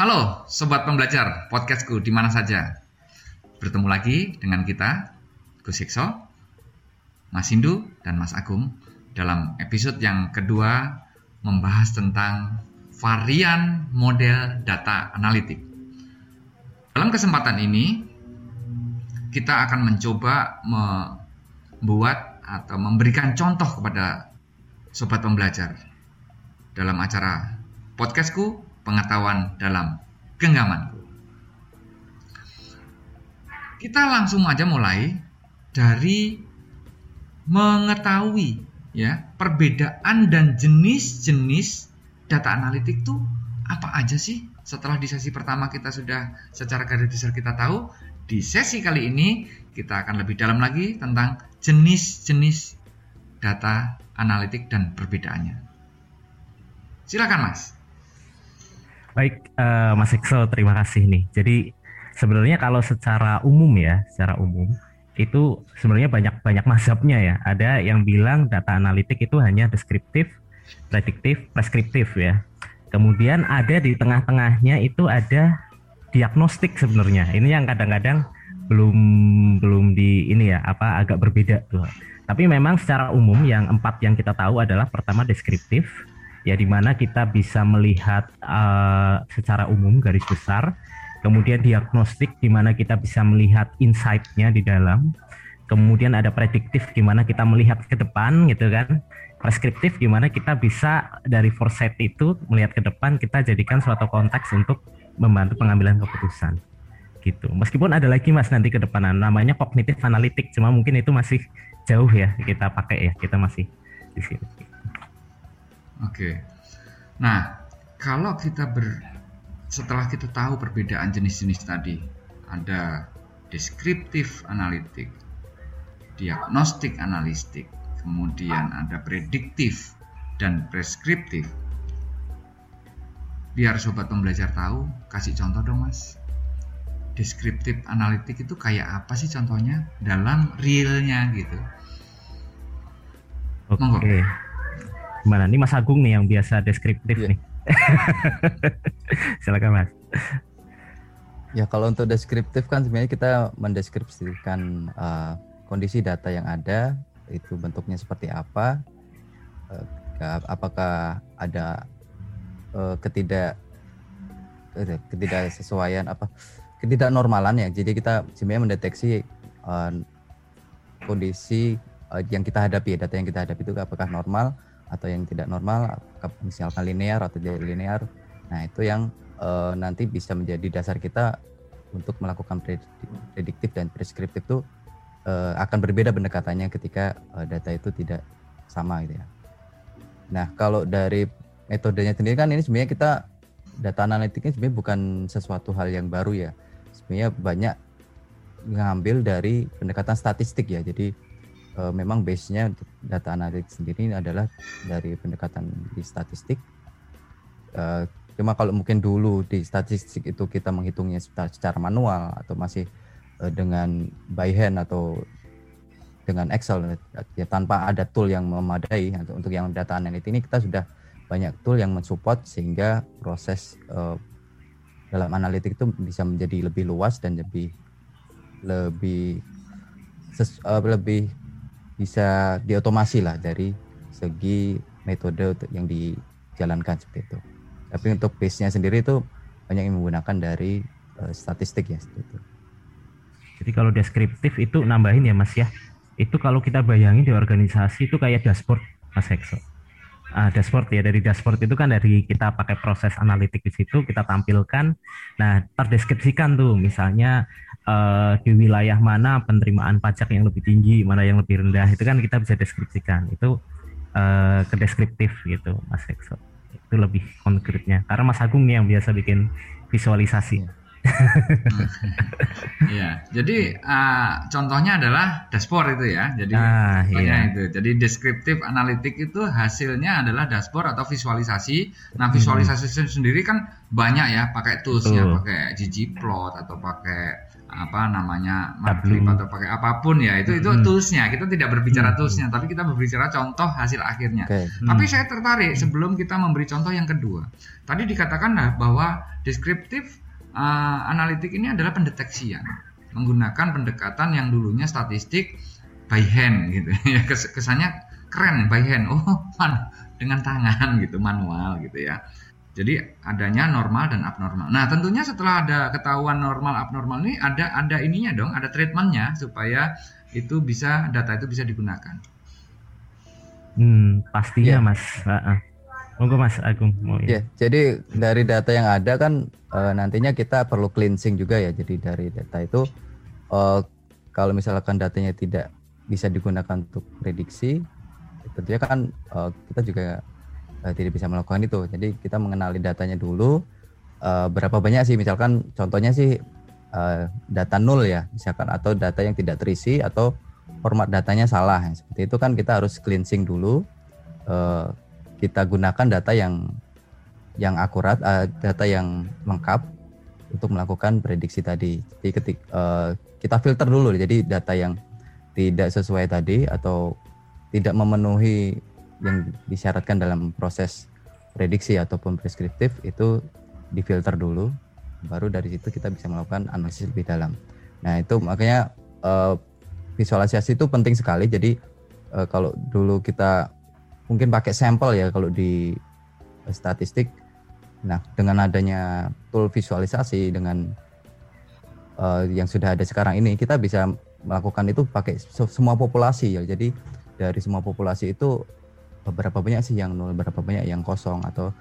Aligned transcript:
Halo 0.00 0.48
Sobat 0.48 0.88
Pembelajar 0.88 1.52
podcastku 1.52 2.00
di 2.00 2.08
mana 2.08 2.32
saja. 2.32 2.80
Bertemu 3.60 3.84
lagi 3.84 4.32
dengan 4.40 4.64
kita 4.64 5.12
Gus 5.60 5.76
Hikso, 5.76 6.24
Mas 7.28 7.52
Hindu, 7.52 7.84
dan 8.00 8.16
Mas 8.16 8.32
Agung 8.32 8.72
Dalam 9.12 9.60
episode 9.60 10.00
yang 10.00 10.32
kedua 10.32 11.04
membahas 11.44 11.92
tentang 11.92 12.64
varian 12.96 13.92
model 13.92 14.64
data 14.64 15.12
analitik. 15.12 15.60
Dalam 16.96 17.12
kesempatan 17.12 17.60
ini 17.60 18.00
kita 19.36 19.68
akan 19.68 19.84
mencoba 19.84 20.64
membuat 20.64 22.40
atau 22.40 22.80
memberikan 22.80 23.36
contoh 23.36 23.68
kepada 23.68 24.32
Sobat 24.96 25.20
Pembelajar 25.20 25.76
dalam 26.72 26.96
acara 27.04 27.60
podcastku 28.00 28.69
pengetahuan 28.90 29.54
dalam 29.62 30.02
genggamanku. 30.42 30.98
Kita 33.78 34.02
langsung 34.10 34.42
aja 34.50 34.66
mulai 34.66 35.14
dari 35.70 36.42
mengetahui 37.46 38.66
ya 38.90 39.30
perbedaan 39.38 40.26
dan 40.28 40.58
jenis-jenis 40.58 41.88
data 42.26 42.58
analitik 42.58 43.06
itu 43.06 43.14
apa 43.70 43.94
aja 43.94 44.18
sih? 44.18 44.50
Setelah 44.66 44.98
di 44.98 45.06
sesi 45.06 45.30
pertama 45.30 45.70
kita 45.70 45.94
sudah 45.94 46.50
secara 46.50 46.82
garis 46.84 47.08
besar 47.08 47.30
kita 47.30 47.54
tahu, 47.54 47.88
di 48.26 48.42
sesi 48.42 48.82
kali 48.82 49.06
ini 49.06 49.46
kita 49.72 50.02
akan 50.04 50.20
lebih 50.20 50.34
dalam 50.34 50.58
lagi 50.58 50.98
tentang 50.98 51.38
jenis-jenis 51.62 52.76
data 53.38 53.96
analitik 54.18 54.68
dan 54.68 54.92
perbedaannya. 54.92 55.56
Silakan 57.08 57.40
Mas. 57.48 57.79
Baik, 59.10 59.50
uh, 59.58 59.98
Mas 59.98 60.14
Ekso, 60.14 60.46
terima 60.46 60.76
kasih 60.78 61.06
nih. 61.06 61.22
Jadi 61.34 61.56
sebenarnya 62.14 62.56
kalau 62.62 62.78
secara 62.78 63.42
umum 63.42 63.70
ya, 63.78 64.06
secara 64.14 64.38
umum 64.38 64.70
itu 65.18 65.60
sebenarnya 65.76 66.08
banyak 66.08 66.34
banyak 66.40 66.64
mazhabnya 66.64 67.18
ya. 67.18 67.34
Ada 67.42 67.82
yang 67.82 68.06
bilang 68.06 68.46
data 68.46 68.78
analitik 68.78 69.18
itu 69.20 69.36
hanya 69.42 69.66
deskriptif, 69.66 70.30
prediktif, 70.88 71.50
preskriptif 71.50 72.14
ya. 72.14 72.46
Kemudian 72.90 73.46
ada 73.46 73.78
di 73.78 73.94
tengah-tengahnya 73.94 74.82
itu 74.82 75.06
ada 75.06 75.58
diagnostik 76.10 76.74
sebenarnya. 76.78 77.30
Ini 77.30 77.48
yang 77.60 77.64
kadang-kadang 77.66 78.26
belum 78.70 78.98
belum 79.58 79.98
di 79.98 80.30
ini 80.30 80.54
ya 80.54 80.62
apa 80.62 81.02
agak 81.02 81.18
berbeda 81.18 81.66
tuh. 81.70 81.86
Tapi 82.30 82.46
memang 82.46 82.78
secara 82.78 83.10
umum 83.10 83.42
yang 83.42 83.66
empat 83.66 83.98
yang 84.06 84.14
kita 84.14 84.30
tahu 84.30 84.62
adalah 84.62 84.86
pertama 84.86 85.26
deskriptif, 85.26 85.90
ya 86.44 86.56
di 86.56 86.64
mana 86.64 86.96
kita 86.96 87.28
bisa 87.28 87.60
melihat 87.66 88.28
uh, 88.44 89.24
secara 89.28 89.68
umum 89.68 90.00
garis 90.00 90.24
besar, 90.24 90.76
kemudian 91.20 91.60
diagnostik 91.60 92.32
di 92.40 92.48
mana 92.48 92.72
kita 92.72 92.96
bisa 92.96 93.20
melihat 93.20 93.68
insight-nya 93.76 94.48
di 94.48 94.64
dalam, 94.64 95.12
kemudian 95.68 96.16
ada 96.16 96.32
prediktif 96.32 96.88
di 96.96 97.04
mana 97.04 97.22
kita 97.22 97.44
melihat 97.44 97.84
ke 97.84 97.96
depan 97.96 98.48
gitu 98.48 98.72
kan, 98.72 99.04
preskriptif 99.40 100.00
di 100.00 100.08
mana 100.08 100.28
kita 100.32 100.56
bisa 100.56 101.20
dari 101.28 101.52
foresight 101.52 101.96
itu 102.00 102.36
melihat 102.48 102.76
ke 102.76 102.80
depan 102.84 103.20
kita 103.20 103.44
jadikan 103.44 103.80
suatu 103.80 104.08
konteks 104.08 104.52
untuk 104.56 104.84
membantu 105.20 105.60
pengambilan 105.60 106.00
keputusan 106.00 106.60
gitu. 107.20 107.52
Meskipun 107.52 107.92
ada 107.92 108.08
lagi 108.08 108.32
mas 108.32 108.48
nanti 108.48 108.72
ke 108.72 108.80
depan 108.80 109.12
namanya 109.12 109.52
kognitif 109.52 110.00
analitik, 110.00 110.48
cuma 110.56 110.72
mungkin 110.72 110.96
itu 110.96 111.12
masih 111.12 111.40
jauh 111.84 112.08
ya 112.08 112.32
kita 112.40 112.72
pakai 112.72 113.10
ya, 113.10 113.12
kita 113.20 113.36
masih 113.36 113.68
di 114.16 114.22
sini. 114.24 114.69
Oke. 116.00 116.40
Nah, 117.20 117.68
kalau 118.00 118.32
kita 118.40 118.72
ber 118.72 119.04
setelah 119.70 120.10
kita 120.10 120.26
tahu 120.32 120.58
perbedaan 120.58 121.14
jenis-jenis 121.14 121.62
tadi, 121.62 122.00
ada 122.50 123.06
deskriptif 123.52 124.42
analitik, 124.50 125.12
diagnostik 126.18 126.98
analitik, 126.98 127.70
kemudian 128.02 128.72
ada 128.74 128.98
prediktif 129.04 129.94
dan 130.42 130.66
preskriptif. 130.72 131.46
Biar 133.54 133.76
sobat 133.76 134.08
pembelajar 134.08 134.50
tahu, 134.56 134.88
kasih 135.12 135.36
contoh 135.36 135.62
dong 135.62 135.84
mas. 135.84 136.16
Deskriptif 137.14 137.84
analitik 137.84 138.40
itu 138.40 138.56
kayak 138.56 139.04
apa 139.04 139.12
sih 139.18 139.28
contohnya 139.28 139.86
dalam 140.00 140.50
realnya 140.56 141.30
gitu? 141.36 141.58
Oke. 143.70 144.00
Okay. 144.00 144.49
Gimana? 145.24 145.44
Ini 145.48 145.58
Mas 145.60 145.76
Agung 145.76 146.00
nih 146.00 146.16
yang 146.16 146.24
biasa 146.24 146.64
deskriptif 146.64 147.16
yeah. 147.16 147.30
nih. 147.34 147.38
Silakan 149.44 149.70
Mas. 149.76 149.90
Ya 151.50 151.66
kalau 151.66 151.90
untuk 151.90 152.06
deskriptif 152.06 152.70
kan 152.70 152.86
sebenarnya 152.86 153.10
kita 153.10 153.30
mendeskripsikan 153.58 154.90
uh, 154.94 155.34
kondisi 155.66 155.98
data 155.98 156.30
yang 156.30 156.46
ada 156.46 156.94
itu 157.26 157.58
bentuknya 157.58 157.98
seperti 157.98 158.30
apa, 158.30 158.78
uh, 159.70 160.40
apakah 160.46 161.18
ada 161.34 161.86
uh, 162.70 162.94
ketidak 163.02 163.58
uh, 164.78 164.98
ketidaksesuaian 165.10 166.06
apa 166.06 166.30
ketidaknormalan 166.78 167.66
ya. 167.66 167.68
Jadi 167.68 167.98
kita 167.98 168.22
sebenarnya 168.32 168.62
mendeteksi 168.70 169.26
uh, 169.66 169.90
kondisi 171.04 171.74
uh, 172.14 172.22
yang 172.30 172.46
kita 172.46 172.70
hadapi, 172.70 172.94
data 172.94 173.14
yang 173.18 173.26
kita 173.26 173.42
hadapi 173.42 173.60
itu 173.66 173.72
apakah 173.74 174.06
normal 174.06 174.54
atau 174.90 175.06
yang 175.06 175.22
tidak 175.24 175.46
normal 175.46 176.02
misalkan 176.42 176.82
linear 176.82 177.22
atau 177.22 177.38
tidak 177.38 177.62
linear. 177.62 178.04
Nah 178.50 178.66
itu 178.66 178.82
yang 178.82 179.08
uh, 179.38 179.72
nanti 179.78 180.04
bisa 180.04 180.34
menjadi 180.34 180.82
dasar 180.82 180.98
kita 180.98 181.38
untuk 181.94 182.18
melakukan 182.18 182.62
prediktif 183.34 183.70
dan 183.74 183.90
preskriptif 183.90 184.42
itu 184.42 184.62
uh, 185.26 185.54
akan 185.58 185.78
berbeda 185.78 186.10
pendekatannya 186.10 186.70
ketika 186.70 187.18
uh, 187.34 187.46
data 187.46 187.70
itu 187.70 187.90
tidak 187.94 188.22
sama 188.66 189.02
gitu 189.06 189.18
ya. 189.18 189.26
Nah 190.30 190.46
kalau 190.54 190.82
dari 190.86 191.26
metodenya 191.70 192.14
sendiri 192.14 192.34
kan 192.38 192.50
ini 192.50 192.62
sebenarnya 192.62 192.90
kita 192.90 193.10
data 193.78 194.00
analitiknya 194.04 194.52
sebenarnya 194.54 194.76
bukan 194.76 195.00
sesuatu 195.30 195.70
hal 195.74 195.90
yang 195.90 196.10
baru 196.10 196.50
ya. 196.50 196.50
Sebenarnya 196.90 197.30
banyak 197.30 197.74
ngambil 198.66 199.22
dari 199.24 199.66
pendekatan 199.78 200.18
statistik 200.18 200.68
ya. 200.68 200.82
Jadi 200.82 201.29
uh, 201.80 201.92
memang 201.96 202.20
base-nya 202.20 202.68
untuk 202.68 202.84
data 203.00 203.32
analitik 203.32 203.72
sendiri 203.72 204.12
adalah 204.12 204.44
dari 204.84 205.16
pendekatan 205.16 205.72
di 205.96 206.02
statistik. 206.04 206.60
Uh, 207.72 208.04
cuma 208.36 208.52
kalau 208.52 208.76
mungkin 208.76 209.00
dulu 209.00 209.44
di 209.48 209.64
statistik 209.64 210.28
itu 210.28 210.44
kita 210.44 210.68
menghitungnya 210.68 211.20
secara 211.20 211.80
manual 211.80 212.36
atau 212.44 212.52
masih 212.52 212.84
uh, 213.40 213.48
dengan 213.48 214.12
by 214.28 214.52
hand 214.52 214.76
atau 214.76 215.16
dengan 216.28 216.52
Excel 216.54 216.94
ya 217.34 217.46
tanpa 217.48 217.90
ada 217.90 218.06
tool 218.06 218.30
yang 218.30 218.46
memadai 218.46 219.10
untuk, 219.18 219.34
untuk 219.42 219.50
yang 219.50 219.72
data 219.74 219.98
analitik 219.98 220.30
ini 220.30 220.38
kita 220.38 220.62
sudah 220.62 220.84
banyak 221.26 221.50
tool 221.66 221.74
yang 221.74 221.90
mensupport 221.90 222.38
sehingga 222.46 223.02
proses 223.18 223.74
uh, 223.90 224.14
dalam 225.10 225.30
analitik 225.34 225.74
itu 225.74 225.90
bisa 225.98 226.22
menjadi 226.22 226.70
lebih 226.70 226.86
luas 226.86 227.18
dan 227.18 227.34
lebih 227.34 227.74
lebih 228.62 229.42
ses, 230.34 230.62
uh, 230.62 230.78
lebih 230.78 231.26
bisa 232.00 232.56
diotomasi 232.64 233.20
lah 233.20 233.36
dari 233.36 233.76
segi 234.08 234.80
metode 235.04 235.52
yang 235.68 235.84
dijalankan 235.84 236.96
seperti 236.96 237.28
itu. 237.28 237.38
Tapi 237.92 238.06
untuk 238.16 238.32
base-nya 238.40 238.72
sendiri 238.72 239.04
itu 239.04 239.20
banyak 239.68 239.84
yang 239.84 240.00
menggunakan 240.00 240.36
dari 240.40 240.80
uh, 241.20 241.28
statistik 241.36 241.92
ya 241.92 242.00
seperti 242.00 242.24
itu. 242.24 242.38
Jadi 243.60 243.70
kalau 243.76 243.92
deskriptif 243.92 244.56
itu 244.56 244.80
nambahin 244.80 245.28
ya 245.28 245.36
Mas 245.36 245.52
ya. 245.52 245.68
Itu 246.16 246.40
kalau 246.40 246.64
kita 246.64 246.80
bayangin 246.80 247.28
di 247.28 247.36
organisasi 247.36 248.08
itu 248.08 248.16
kayak 248.16 248.48
dashboard 248.48 248.80
Mas 249.12 249.28
Hexo. 249.28 249.60
Uh, 250.30 250.48
dashboard 250.54 250.88
ya 250.94 251.02
dari 251.04 251.20
dashboard 251.20 251.60
itu 251.60 251.74
kan 251.74 251.90
dari 251.90 252.22
kita 252.24 252.54
pakai 252.54 252.78
proses 252.78 253.12
analitik 253.20 253.60
di 253.60 253.72
situ 253.74 254.06
kita 254.08 254.24
tampilkan. 254.24 254.96
Nah 255.36 255.68
terdeskripsikan 255.76 256.56
tuh 256.56 256.78
misalnya 256.78 257.50
uh, 257.90 258.32
di 258.40 258.50
wilayah 258.54 258.98
mana 259.02 259.42
penerimaan 259.42 259.98
pajak 259.98 260.30
yang 260.30 260.46
lebih 260.46 260.62
tinggi, 260.62 261.02
mana 261.02 261.26
yang 261.26 261.42
lebih 261.42 261.66
rendah, 261.66 261.90
itu 261.90 262.02
kan 262.06 262.22
kita 262.22 262.38
bisa 262.38 262.54
deskripsikan. 262.54 263.30
Itu 263.34 263.58
uh, 264.14 264.60
ke 264.66 264.74
deskriptif 264.78 265.34
gitu, 265.42 265.82
Mas 265.90 266.06
Ekso. 266.06 266.38
Itu 266.70 266.94
lebih 266.98 267.22
konkretnya. 267.42 268.06
Karena 268.06 268.24
Mas 268.30 268.38
Agung 268.38 268.66
nih 268.66 268.78
yang 268.78 268.86
biasa 268.86 269.10
bikin 269.10 269.50
visualisasi. 269.90 270.80
Iya, 272.92 273.24
jadi 273.36 273.80
uh, 273.80 274.52
contohnya 274.52 275.00
adalah 275.00 275.48
dashboard 275.48 275.96
itu 275.96 276.12
ya. 276.12 276.36
Jadi 276.36 276.52
Ah, 276.52 277.00
contohnya 277.08 277.36
iya. 277.40 277.48
itu. 277.48 277.62
Jadi 277.72 277.90
deskriptif 277.96 278.60
analitik 278.60 279.16
itu 279.16 279.40
hasilnya 279.48 280.20
adalah 280.20 280.44
dashboard 280.44 280.92
atau 280.92 281.08
visualisasi. 281.08 281.88
Nah, 282.20 282.28
visualisasi 282.28 282.84
itu 282.84 283.08
sendiri 283.08 283.40
kan 283.40 283.64
banyak 283.88 284.26
ya, 284.28 284.52
pakai 284.52 284.84
toolsnya, 284.84 285.24
Betul. 285.24 285.34
pakai 285.40 285.60
ggplot 285.72 286.52
atau 286.60 286.76
pakai 286.76 287.49
apa 287.70 288.10
namanya. 288.10 288.74
Matplotlib 288.82 289.24
atau 289.30 289.46
pakai 289.46 289.68
apa 289.70 290.02
pun 290.02 290.18
ya. 290.18 290.36
Itu 290.36 290.58
itu 290.58 290.66
Hmm. 290.66 290.82
toolsnya. 290.82 291.30
Kita 291.30 291.46
tidak 291.46 291.70
berbicara 291.70 292.12
Hmm. 292.12 292.18
toolsnya, 292.18 292.46
tapi 292.50 292.66
kita 292.66 292.82
berbicara 292.82 293.30
contoh 293.30 293.70
hasil 293.70 294.02
akhirnya. 294.02 294.44
Oke. 294.50 294.66
Tapi 294.66 295.04
Hmm. 295.06 295.10
saya 295.10 295.24
tertarik 295.24 295.72
sebelum 295.74 296.14
kita 296.14 296.34
memberi 296.34 296.66
contoh 296.66 296.90
yang 296.90 297.06
kedua. 297.06 297.46
Tadi 297.86 298.04
dikatakan 298.04 298.52
bahwa 298.76 299.22
deskriptif 299.42 300.18
uh, 300.50 301.06
analitik 301.06 301.54
ini 301.54 301.70
adalah 301.70 301.94
pendeteksian 301.94 302.62
menggunakan 303.10 303.74
pendekatan 303.74 304.34
yang 304.34 304.50
dulunya 304.50 304.86
statistik 304.86 305.54
by 306.06 306.22
hand 306.22 306.70
gitu 306.70 306.90
ya 307.14 307.22
Kes- 307.26 307.50
kesannya 307.50 307.90
keren 308.30 308.70
by 308.70 308.82
hand 308.82 309.10
oh 309.10 309.22
man, 309.58 309.90
dengan 310.18 310.38
tangan 310.42 310.98
gitu 311.02 311.18
manual 311.18 311.78
gitu 311.82 312.06
ya 312.06 312.22
jadi 312.74 313.18
adanya 313.26 313.66
normal 313.70 314.10
dan 314.12 314.22
abnormal 314.22 314.70
nah 314.70 314.86
tentunya 314.86 315.26
setelah 315.26 315.66
ada 315.66 315.78
ketahuan 315.90 316.38
normal 316.38 316.74
abnormal 316.78 317.22
ini 317.26 317.36
ada 317.38 317.74
ada 317.74 317.98
ininya 318.00 318.32
dong 318.34 318.50
ada 318.54 318.70
treatmentnya 318.70 319.34
supaya 319.34 319.94
itu 320.30 320.62
bisa 320.62 321.10
data 321.10 321.34
itu 321.38 321.46
bisa 321.50 321.66
digunakan 321.66 322.18
Hmm, 323.78 324.26
pastinya 324.34 324.76
Iya. 324.76 324.84
Mas. 324.84 325.02
Heeh. 325.24 325.58
Monggo 326.20 326.36
Mas 326.36 326.60
Agung 326.60 326.92
mau 327.00 327.16
Ya, 327.24 327.40
jadi 327.56 328.04
dari 328.12 328.44
data 328.44 328.70
yang 328.76 328.84
ada 328.92 329.16
kan 329.16 329.48
eh, 329.48 329.92
nantinya 329.96 330.36
kita 330.36 330.68
perlu 330.68 330.92
cleansing 330.92 331.40
juga 331.40 331.56
ya. 331.56 331.72
Jadi 331.72 331.96
dari 331.96 332.28
data 332.28 332.60
itu 332.60 332.84
eh, 333.48 333.80
kalau 334.34 334.52
misalkan 334.52 335.00
datanya 335.00 335.32
tidak 335.32 335.72
bisa 336.04 336.28
digunakan 336.28 336.76
untuk 336.84 337.06
prediksi, 337.16 337.80
tentunya 338.52 338.76
kan 338.76 339.08
eh, 339.08 339.50
kita 339.72 339.80
juga 339.80 340.20
eh, 340.84 340.92
tidak 340.96 341.16
bisa 341.16 341.26
melakukan 341.28 341.60
itu. 341.64 341.86
Jadi 341.88 342.16
kita 342.20 342.36
mengenali 342.40 342.78
datanya 342.80 343.16
dulu 343.16 343.60
eh, 344.20 344.48
berapa 344.48 344.80
banyak 344.80 345.04
sih 345.08 345.16
misalkan 345.16 345.64
contohnya 345.76 346.12
sih 346.12 346.36
eh, 346.90 347.22
data 347.48 347.76
nol 347.78 348.04
ya, 348.06 348.26
misalkan 348.32 348.68
atau 348.68 348.92
data 348.96 349.20
yang 349.22 349.34
tidak 349.36 349.60
terisi 349.60 350.00
atau 350.00 350.34
format 350.80 351.08
datanya 351.10 351.44
salah. 351.44 351.82
Seperti 351.92 352.30
itu 352.30 352.36
kan 352.40 352.56
kita 352.56 352.80
harus 352.80 352.98
cleansing 353.02 353.44
dulu. 353.44 353.84
eh, 354.48 354.86
kita 355.40 355.64
gunakan 355.64 356.20
data 356.20 356.36
yang 356.36 356.68
yang 357.56 357.80
akurat, 357.80 358.20
eh, 358.20 358.44
data 358.60 358.84
yang 358.84 359.24
lengkap 359.48 359.80
untuk 360.52 360.68
melakukan 360.72 361.20
prediksi 361.24 361.64
tadi. 361.64 362.00
Jadi 362.00 362.28
ketik 362.32 362.58
eh, 362.60 363.10
kita 363.40 363.56
filter 363.60 363.88
dulu, 363.88 364.12
jadi 364.16 364.44
data 364.44 364.76
yang 364.76 364.96
tidak 365.56 365.92
sesuai 365.92 366.28
tadi 366.28 366.68
atau 366.68 367.16
tidak 367.72 367.94
memenuhi 367.94 368.78
yang 369.20 369.52
disyaratkan 369.68 370.16
dalam 370.16 370.52
proses 370.56 371.08
prediksi 371.52 372.00
ataupun 372.00 372.40
preskriptif 372.40 372.94
itu 373.04 373.42
difilter 373.92 374.38
dulu, 374.38 374.72
baru 375.26 375.50
dari 375.52 375.76
situ 375.76 375.92
kita 375.92 376.08
bisa 376.08 376.30
melakukan 376.30 376.70
analisis 376.72 377.10
lebih 377.10 377.26
dalam. 377.26 377.52
Nah 378.00 378.22
itu 378.22 378.40
makanya 378.40 378.94
eh, 379.20 379.54
visualisasi 380.16 380.78
itu 380.78 380.84
penting 380.88 381.12
sekali. 381.12 381.50
Jadi 381.50 381.76
eh, 382.32 382.46
kalau 382.48 382.72
dulu 382.92 383.20
kita 383.20 383.68
mungkin 384.30 384.48
pakai 384.48 384.70
sampel 384.70 385.18
ya 385.18 385.26
kalau 385.34 385.50
di 385.50 385.92
eh, 386.64 386.74
statistik. 386.74 387.28
Nah, 388.00 388.16
dengan 388.32 388.64
adanya 388.64 389.28
tool 389.52 389.68
visualisasi 389.68 390.48
dengan 390.48 390.88
eh, 392.16 392.42
yang 392.56 392.64
sudah 392.64 392.96
ada 392.96 393.04
sekarang 393.04 393.36
ini, 393.36 393.60
kita 393.60 393.76
bisa 393.76 394.08
melakukan 394.40 394.88
itu 394.88 395.04
pakai 395.04 395.36
se- 395.36 395.68
semua 395.68 395.98
populasi 395.98 396.56
ya. 396.56 396.64
Jadi 396.64 396.94
dari 397.36 397.60
semua 397.60 397.84
populasi 397.84 398.32
itu 398.32 398.64
eh, 399.26 399.32
berapa 399.32 399.58
banyak 399.58 399.82
sih 399.82 399.96
yang 399.96 400.16
nol, 400.16 400.32
berapa 400.32 400.60
banyak 400.60 400.84
yang 400.86 401.00
kosong 401.02 401.40
atau 401.44 401.72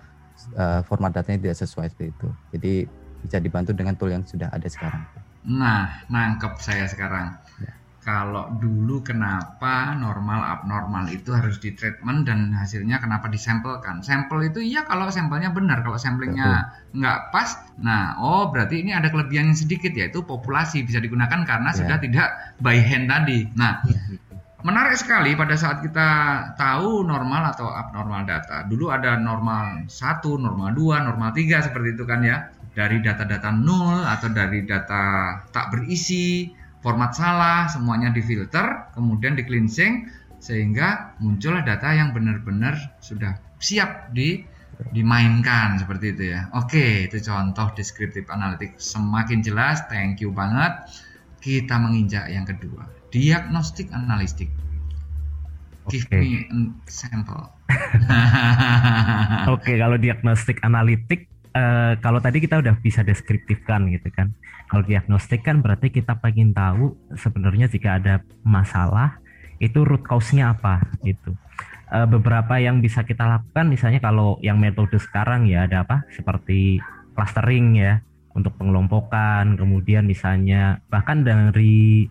eh, 0.56 0.80
format 0.88 1.12
datanya 1.12 1.40
tidak 1.52 1.58
sesuai 1.64 1.88
seperti 1.92 2.12
itu. 2.12 2.28
Jadi 2.56 2.74
bisa 3.20 3.38
dibantu 3.38 3.72
dengan 3.76 4.00
tool 4.00 4.16
yang 4.16 4.24
sudah 4.24 4.48
ada 4.48 4.68
sekarang. 4.72 5.04
Nah, 5.44 6.04
nangkep 6.08 6.56
saya 6.60 6.88
sekarang. 6.88 7.36
Ya. 7.60 7.72
Kalau 8.00 8.48
dulu 8.58 9.04
kenapa 9.04 9.92
normal 9.94 10.40
abnormal 10.40 11.12
itu 11.12 11.36
harus 11.36 11.60
di 11.60 11.76
treatment 11.76 12.24
dan 12.24 12.56
hasilnya 12.56 12.96
kenapa 12.98 13.28
disampelkan? 13.28 14.00
Sampel 14.00 14.48
itu 14.50 14.64
iya 14.64 14.88
kalau 14.88 15.12
sampelnya 15.12 15.52
benar, 15.52 15.84
kalau 15.84 16.00
samplingnya 16.00 16.72
nggak 16.96 17.36
pas, 17.36 17.60
nah 17.76 18.16
oh 18.18 18.48
berarti 18.50 18.82
ini 18.88 18.96
ada 18.96 19.12
kelebihan 19.12 19.52
yang 19.52 19.60
sedikit 19.60 19.92
yaitu 19.92 20.24
populasi 20.24 20.88
bisa 20.88 21.04
digunakan 21.04 21.44
karena 21.44 21.76
Ya. 21.76 21.78
sudah 21.84 21.98
tidak 22.00 22.28
by 22.64 22.80
hand 22.80 23.12
tadi. 23.12 23.52
Nah, 23.60 23.84
menarik 24.64 25.00
sekali 25.00 25.36
pada 25.40 25.56
saat 25.56 25.80
kita 25.80 26.10
tahu 26.60 27.08
normal 27.08 27.56
atau 27.56 27.72
abnormal 27.72 28.28
data. 28.28 28.68
Dulu 28.68 28.92
ada 28.92 29.16
normal 29.16 29.88
1, 29.88 29.92
normal 30.36 30.70
2, 30.76 31.08
normal 31.08 31.30
3 31.32 31.66
seperti 31.72 31.96
itu 31.96 32.04
kan 32.04 32.22
ya. 32.24 32.38
Dari 32.70 33.02
data-data 33.04 33.50
nol 33.52 34.06
atau 34.08 34.30
dari 34.32 34.64
data 34.64 35.36
tak 35.52 35.74
berisi, 35.74 36.48
format 36.80 37.12
salah, 37.12 37.68
semuanya 37.68 38.12
difilter, 38.12 38.94
kemudian 38.96 39.36
di 39.36 39.44
cleansing 39.44 40.08
sehingga 40.40 41.20
muncullah 41.20 41.68
data 41.68 41.92
yang 41.92 42.16
benar-benar 42.16 42.80
sudah 43.04 43.36
siap 43.60 44.16
di 44.16 44.40
dimainkan 44.96 45.76
seperti 45.76 46.16
itu 46.16 46.24
ya. 46.32 46.48
Oke, 46.56 47.12
itu 47.12 47.20
contoh 47.20 47.68
descriptive 47.76 48.32
analytics 48.32 48.96
semakin 48.96 49.44
jelas. 49.44 49.84
Thank 49.92 50.24
you 50.24 50.32
banget. 50.32 50.72
Kita 51.44 51.80
menginjak 51.80 52.32
yang 52.32 52.48
kedua, 52.48 52.84
diagnostic 53.10 53.90
analitik. 53.94 54.50
Give 55.90 56.06
Oke. 56.06 56.18
me. 56.22 56.46
Oke, 59.54 59.74
kalau 59.78 59.98
diagnostik 59.98 60.62
analitik, 60.62 61.26
eh, 61.54 61.94
kalau 62.02 62.22
tadi 62.22 62.38
kita 62.42 62.62
udah 62.62 62.78
bisa 62.78 63.02
deskriptifkan 63.02 63.90
gitu 63.90 64.10
kan. 64.14 64.34
Kalau 64.70 64.86
diagnostik 64.86 65.42
kan 65.42 65.66
berarti 65.66 65.90
kita 65.90 66.22
pengen 66.22 66.54
tahu 66.54 66.94
sebenarnya 67.18 67.66
jika 67.74 67.98
ada 67.98 68.22
masalah 68.46 69.18
itu 69.58 69.82
root 69.82 70.06
cause-nya 70.06 70.54
apa 70.54 70.86
gitu. 71.02 71.34
Eh, 71.90 72.06
beberapa 72.06 72.62
yang 72.62 72.86
bisa 72.86 73.02
kita 73.02 73.26
lakukan 73.26 73.66
misalnya 73.66 73.98
kalau 73.98 74.38
yang 74.46 74.62
metode 74.62 75.02
sekarang 75.02 75.50
ya 75.50 75.66
ada 75.66 75.82
apa 75.82 76.06
seperti 76.14 76.78
clustering 77.18 77.82
ya 77.82 78.06
untuk 78.38 78.54
pengelompokan, 78.62 79.58
kemudian 79.58 80.06
misalnya 80.06 80.80
bahkan 80.88 81.26
dari 81.26 82.06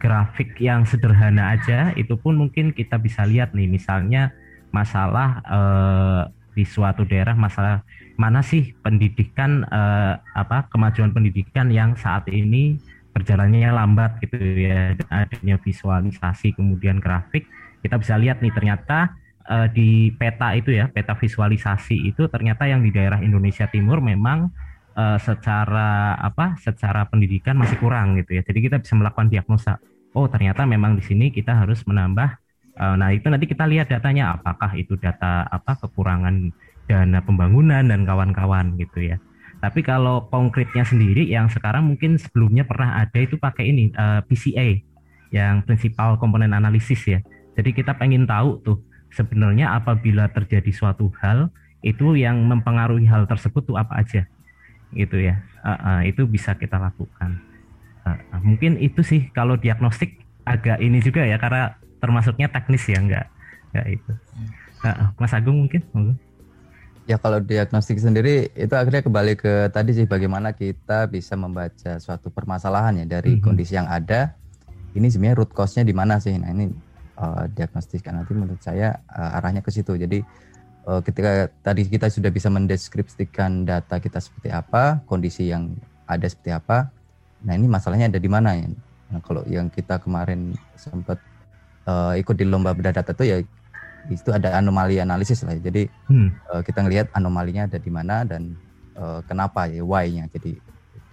grafik 0.00 0.56
yang 0.56 0.88
sederhana 0.88 1.52
aja 1.52 1.92
itu 1.92 2.16
pun 2.16 2.40
mungkin 2.40 2.72
kita 2.72 2.96
bisa 2.96 3.28
lihat 3.28 3.52
nih. 3.52 3.68
Misalnya 3.68 4.32
masalah 4.72 5.44
eh, 5.44 6.22
di 6.56 6.64
suatu 6.64 7.04
daerah 7.04 7.36
masalah 7.36 7.84
mana 8.16 8.40
sih 8.40 8.72
pendidikan 8.80 9.62
eh, 9.68 10.14
apa 10.16 10.66
kemajuan 10.72 11.12
pendidikan 11.12 11.68
yang 11.68 11.94
saat 12.00 12.26
ini 12.32 12.80
berjalannya 13.12 13.70
lambat 13.70 14.24
gitu 14.24 14.40
ya. 14.40 14.96
Dan 14.96 15.08
adanya 15.12 15.56
visualisasi 15.60 16.56
kemudian 16.56 16.96
grafik. 16.96 17.44
Kita 17.84 18.00
bisa 18.00 18.16
lihat 18.16 18.40
nih 18.40 18.56
ternyata 18.56 19.12
eh, 19.44 19.68
di 19.68 20.16
peta 20.16 20.56
itu 20.56 20.72
ya 20.72 20.88
peta 20.88 21.12
visualisasi 21.12 22.08
itu 22.08 22.24
ternyata 22.32 22.64
yang 22.64 22.80
di 22.80 22.88
daerah 22.88 23.20
Indonesia 23.20 23.68
Timur 23.68 24.00
memang 24.00 24.48
eh, 24.96 25.18
secara 25.20 26.16
apa 26.16 26.56
secara 26.56 27.04
pendidikan 27.04 27.60
masih 27.60 27.76
kurang 27.76 28.16
gitu 28.16 28.40
ya. 28.40 28.42
Jadi 28.42 28.58
kita 28.64 28.76
bisa 28.80 28.96
melakukan 28.96 29.28
diagnosa 29.28 29.76
oh 30.16 30.26
ternyata 30.26 30.66
memang 30.66 30.98
di 30.98 31.04
sini 31.04 31.30
kita 31.30 31.54
harus 31.64 31.82
menambah 31.86 32.40
Eh, 32.80 32.94
Nah, 32.96 33.12
itu 33.12 33.28
nanti 33.28 33.44
kita 33.44 33.68
lihat 33.68 33.92
datanya 33.92 34.40
apakah 34.40 34.72
itu 34.72 34.96
data 34.96 35.44
apa 35.44 35.76
kekurangan 35.76 36.48
dana 36.88 37.20
pembangunan 37.20 37.84
dan 37.84 38.08
kawan-kawan 38.08 38.74
gitu 38.80 39.04
ya. 39.04 39.16
Tapi 39.60 39.84
kalau 39.84 40.24
konkretnya 40.32 40.88
sendiri 40.88 41.28
yang 41.28 41.52
sekarang 41.52 41.84
mungkin 41.84 42.16
sebelumnya 42.16 42.64
pernah 42.64 43.04
ada 43.04 43.18
itu 43.20 43.36
pakai 43.36 43.68
ini 43.68 43.92
eh, 43.92 44.20
PCA 44.24 44.68
yang 45.30 45.60
principal 45.68 46.16
komponen 46.16 46.56
analisis 46.56 47.04
ya. 47.04 47.20
Jadi 47.60 47.76
kita 47.76 47.92
pengen 48.00 48.24
tahu 48.24 48.64
tuh 48.64 48.78
sebenarnya 49.12 49.76
apabila 49.76 50.32
terjadi 50.32 50.72
suatu 50.72 51.12
hal 51.20 51.52
itu 51.84 52.16
yang 52.16 52.40
mempengaruhi 52.48 53.04
hal 53.04 53.28
tersebut 53.28 53.68
tuh 53.68 53.76
apa 53.76 54.00
aja 54.00 54.24
gitu 54.96 55.20
ya. 55.20 55.36
Eh, 55.60 55.70
eh, 55.70 56.00
itu 56.16 56.24
bisa 56.24 56.56
kita 56.56 56.80
lakukan. 56.80 57.49
Eh, 58.10 58.18
eh, 58.34 58.40
mungkin 58.42 58.72
itu 58.80 59.00
sih 59.06 59.30
kalau 59.30 59.54
diagnostik 59.54 60.18
agak 60.42 60.82
ini 60.82 60.98
juga 60.98 61.22
ya 61.22 61.38
karena 61.38 61.78
termasuknya 62.02 62.50
teknis 62.50 62.82
ya 62.90 62.98
enggak 62.98 63.26
enggak 63.70 63.86
itu. 63.94 64.12
Eh, 64.82 64.96
Mas 65.20 65.32
Agung 65.36 65.66
mungkin. 65.66 65.82
Ya 67.06 67.18
kalau 67.18 67.42
diagnostik 67.42 67.98
sendiri 67.98 68.54
itu 68.54 68.74
akhirnya 68.74 69.02
kembali 69.02 69.34
ke 69.34 69.66
tadi 69.74 69.90
sih 69.94 70.06
bagaimana 70.06 70.54
kita 70.54 71.10
bisa 71.10 71.34
membaca 71.34 71.98
suatu 71.98 72.30
permasalahan 72.30 73.02
ya 73.02 73.18
dari 73.18 73.38
Mhm. 73.38 73.42
kondisi 73.42 73.74
yang 73.74 73.90
ada. 73.90 74.34
Ini 74.94 75.06
sebenarnya 75.06 75.38
root 75.38 75.54
cause-nya 75.54 75.86
di 75.86 75.94
mana 75.94 76.18
sih? 76.18 76.34
Nah 76.34 76.50
ini 76.50 76.70
eh, 77.20 77.44
diagnostik 77.52 78.06
nanti 78.08 78.32
menurut 78.32 78.62
saya 78.62 78.96
eh, 79.06 79.36
arahnya 79.38 79.60
ke 79.60 79.70
situ. 79.70 79.94
Jadi 79.94 80.22
eh, 80.86 81.00
ketika 81.04 81.50
tadi 81.60 81.84
kita 81.86 82.08
sudah 82.08 82.30
bisa 82.32 82.48
mendeskripsikan 82.48 83.68
data 83.68 84.00
kita 84.00 84.18
seperti 84.22 84.50
apa, 84.54 85.02
kondisi 85.04 85.50
yang 85.50 85.74
ada 86.06 86.26
seperti 86.26 86.50
apa, 86.50 86.90
Nah 87.44 87.52
ini 87.56 87.66
masalahnya 87.66 88.12
ada 88.12 88.20
di 88.20 88.30
mana 88.30 88.56
ya? 88.56 88.68
Nah, 89.10 89.20
kalau 89.26 89.42
yang 89.50 89.66
kita 89.72 89.98
kemarin 89.98 90.54
sempat 90.78 91.18
uh, 91.88 92.14
ikut 92.14 92.36
di 92.38 92.46
lomba 92.46 92.70
beda 92.70 92.94
data 92.94 93.10
itu 93.10 93.24
ya 93.26 93.36
itu 94.08 94.30
ada 94.32 94.56
anomali 94.56 95.02
analisis 95.02 95.42
lah. 95.44 95.58
Jadi 95.58 95.88
hmm. 96.08 96.28
uh, 96.52 96.62
kita 96.62 96.86
ngelihat 96.86 97.12
anomalinya 97.12 97.66
ada 97.66 97.78
di 97.80 97.90
mana 97.90 98.22
dan 98.24 98.54
uh, 98.96 99.20
kenapa 99.26 99.66
ya 99.66 99.82
why-nya. 99.82 100.30
Jadi 100.30 100.56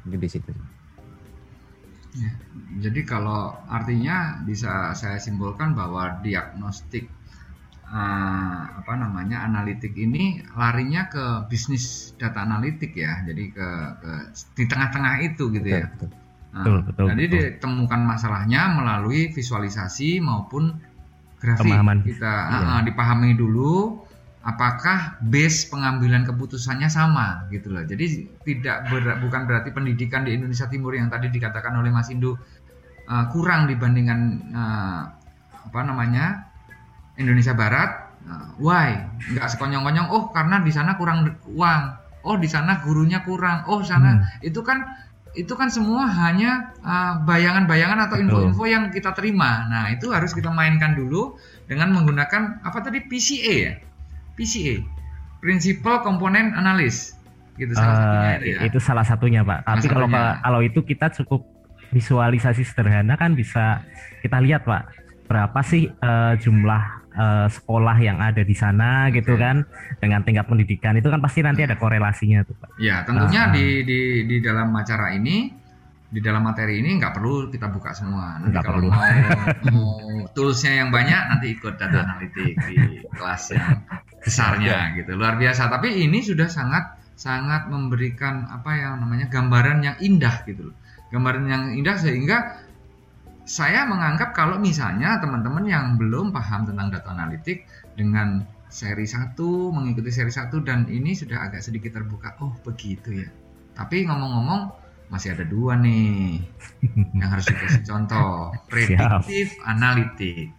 di 0.08 0.30
situ. 0.30 0.52
Ya, 2.18 2.32
jadi 2.88 3.04
kalau 3.04 3.54
artinya 3.68 4.42
bisa 4.42 4.96
saya 4.96 5.20
simpulkan 5.20 5.76
bahwa 5.76 6.18
diagnostik 6.24 7.12
uh, 7.92 8.62
apa 8.84 8.94
namanya 9.00 9.44
analitik 9.48 9.96
ini 9.96 10.44
larinya 10.56 11.08
ke 11.08 11.48
bisnis 11.48 12.16
data 12.20 12.44
analitik 12.44 12.96
ya 12.96 13.24
jadi 13.24 13.44
ke, 13.52 13.68
ke 14.04 14.12
di 14.56 14.64
tengah-tengah 14.68 15.14
itu 15.24 15.44
gitu 15.56 15.68
ya 15.68 15.88
betul, 15.88 16.10
nah, 16.52 16.64
betul, 16.64 16.78
betul, 16.84 17.06
jadi 17.16 17.24
betul. 17.26 17.40
ditemukan 17.40 18.02
masalahnya 18.04 18.62
melalui 18.76 19.32
visualisasi 19.32 20.20
maupun 20.20 20.76
grafik 21.38 21.70
Pemahaman. 21.70 22.02
kita 22.04 22.34
iya. 22.50 22.60
uh, 22.80 22.82
dipahami 22.84 23.38
dulu 23.38 24.04
apakah 24.48 25.20
base 25.20 25.68
pengambilan 25.68 26.24
keputusannya 26.24 26.88
sama 26.88 27.52
gitu 27.52 27.68
loh 27.68 27.84
jadi 27.84 28.26
tidak 28.48 28.88
ber, 28.88 29.20
bukan 29.20 29.44
berarti 29.44 29.76
pendidikan 29.76 30.24
di 30.24 30.40
Indonesia 30.40 30.72
Timur 30.72 30.96
yang 30.96 31.12
tadi 31.12 31.28
dikatakan 31.28 31.76
oleh 31.76 31.92
Mas 31.92 32.08
Indu 32.08 32.32
uh, 32.32 33.26
kurang 33.32 33.68
dibandingkan 33.68 34.20
uh, 34.56 35.02
apa 35.68 35.80
namanya 35.84 36.47
Indonesia 37.18 37.54
Barat 37.58 37.90
uh, 38.30 38.54
why 38.62 38.98
nggak 39.34 39.48
sekonyong-konyong 39.58 40.08
oh 40.14 40.30
karena 40.32 40.62
di 40.62 40.72
sana 40.74 40.96
kurang 40.96 41.38
uang 41.50 41.82
oh 42.26 42.36
di 42.38 42.50
sana 42.50 42.82
gurunya 42.82 43.26
kurang 43.26 43.66
oh 43.68 43.82
sana 43.82 44.22
hmm. 44.22 44.48
itu 44.48 44.62
kan 44.62 44.86
itu 45.38 45.54
kan 45.54 45.70
semua 45.70 46.10
hanya 46.10 46.74
uh, 46.82 47.22
bayangan-bayangan 47.22 48.00
uh, 48.02 48.06
atau 48.10 48.18
info-info 48.18 48.64
yang 48.66 48.90
kita 48.90 49.14
terima. 49.14 49.70
Nah, 49.70 49.94
itu 49.94 50.10
harus 50.10 50.34
kita 50.34 50.50
mainkan 50.50 50.98
dulu 50.98 51.38
dengan 51.70 51.94
menggunakan 51.94 52.66
apa 52.66 52.82
tadi 52.82 53.06
PCA 53.06 53.56
ya. 53.70 53.74
PCA. 54.34 54.82
Principal 55.38 56.02
Component 56.02 56.58
Analysis. 56.58 57.14
Gitu 57.54 57.70
salah 57.78 57.94
uh, 57.94 57.98
satunya 58.02 58.34
itu 58.34 58.46
ya. 58.50 58.60
Itu 58.66 58.80
salah 58.82 59.06
satunya, 59.06 59.42
Pak. 59.46 59.60
Tapi 59.62 59.86
kalau 59.86 60.10
kalau 60.42 60.60
itu 60.66 60.80
kita 60.82 61.14
cukup 61.22 61.46
visualisasi 61.94 62.66
sederhana 62.66 63.14
kan 63.14 63.38
bisa 63.38 63.86
kita 64.26 64.42
lihat, 64.42 64.66
Pak. 64.66 64.90
Berapa 65.30 65.60
sih 65.62 65.86
uh, 66.02 66.34
jumlah 66.42 67.07
uh, 67.18 67.48
sekolah 67.50 67.98
yang 67.98 68.22
ada 68.22 68.46
di 68.46 68.54
sana 68.54 69.10
gitu 69.10 69.34
okay. 69.36 69.42
kan 69.42 69.56
dengan 69.98 70.22
tingkat 70.22 70.46
pendidikan 70.46 70.94
itu 70.96 71.10
kan 71.10 71.20
pasti 71.20 71.42
nanti 71.42 71.66
ada 71.66 71.76
korelasinya 71.76 72.46
tuh 72.46 72.56
pak. 72.56 72.70
Ya 72.78 73.02
tentunya 73.04 73.50
uh, 73.50 73.54
di 73.58 73.84
di 73.84 74.00
di 74.30 74.38
dalam 74.40 74.70
acara 74.78 75.12
ini 75.18 75.66
di 76.08 76.24
dalam 76.24 76.40
materi 76.40 76.80
ini 76.80 76.96
nggak 76.96 77.20
perlu 77.20 77.52
kita 77.52 77.68
buka 77.68 77.92
semua. 77.92 78.40
Nanti 78.40 78.56
kalau 78.64 78.80
perlu. 78.80 78.88
mau, 78.88 79.04
mau 79.76 79.92
toolsnya 80.32 80.86
yang 80.86 80.90
banyak 80.94 81.22
nanti 81.36 81.46
ikut 81.52 81.76
data 81.76 81.98
analitik 82.08 82.56
di 82.64 83.04
kelas 83.12 83.44
yang 83.52 83.84
besarnya 84.24 84.96
ya. 84.96 84.96
gitu 85.04 85.12
luar 85.20 85.36
biasa. 85.36 85.68
Tapi 85.68 86.08
ini 86.08 86.24
sudah 86.24 86.48
sangat 86.48 86.96
sangat 87.18 87.68
memberikan 87.68 88.48
apa 88.48 88.78
yang 88.78 89.04
namanya 89.04 89.28
gambaran 89.28 89.84
yang 89.84 89.98
indah 90.00 90.48
gitu 90.48 90.72
loh. 90.72 90.76
Gambaran 91.12 91.46
yang 91.50 91.64
indah 91.76 91.98
sehingga 92.00 92.67
saya 93.48 93.88
menganggap 93.88 94.36
kalau 94.36 94.60
misalnya 94.60 95.24
teman-teman 95.24 95.64
yang 95.64 95.96
belum 95.96 96.36
paham 96.36 96.68
tentang 96.68 96.92
data 96.92 97.16
analitik 97.16 97.64
dengan 97.96 98.44
seri 98.68 99.08
1 99.08 99.40
mengikuti 99.72 100.12
seri 100.12 100.30
1 100.30 100.52
dan 100.68 100.84
ini 100.92 101.16
sudah 101.16 101.48
agak 101.48 101.64
sedikit 101.64 101.96
terbuka 101.96 102.36
oh 102.44 102.52
begitu 102.68 103.24
ya. 103.24 103.30
Tapi 103.72 104.04
ngomong-ngomong 104.04 104.84
masih 105.08 105.32
ada 105.32 105.48
dua 105.48 105.80
nih 105.80 106.44
yang 107.24 107.30
harus 107.32 107.48
dikasih 107.48 107.88
contoh. 107.88 108.52
Prediktif 108.68 109.56
analitik. 109.64 110.52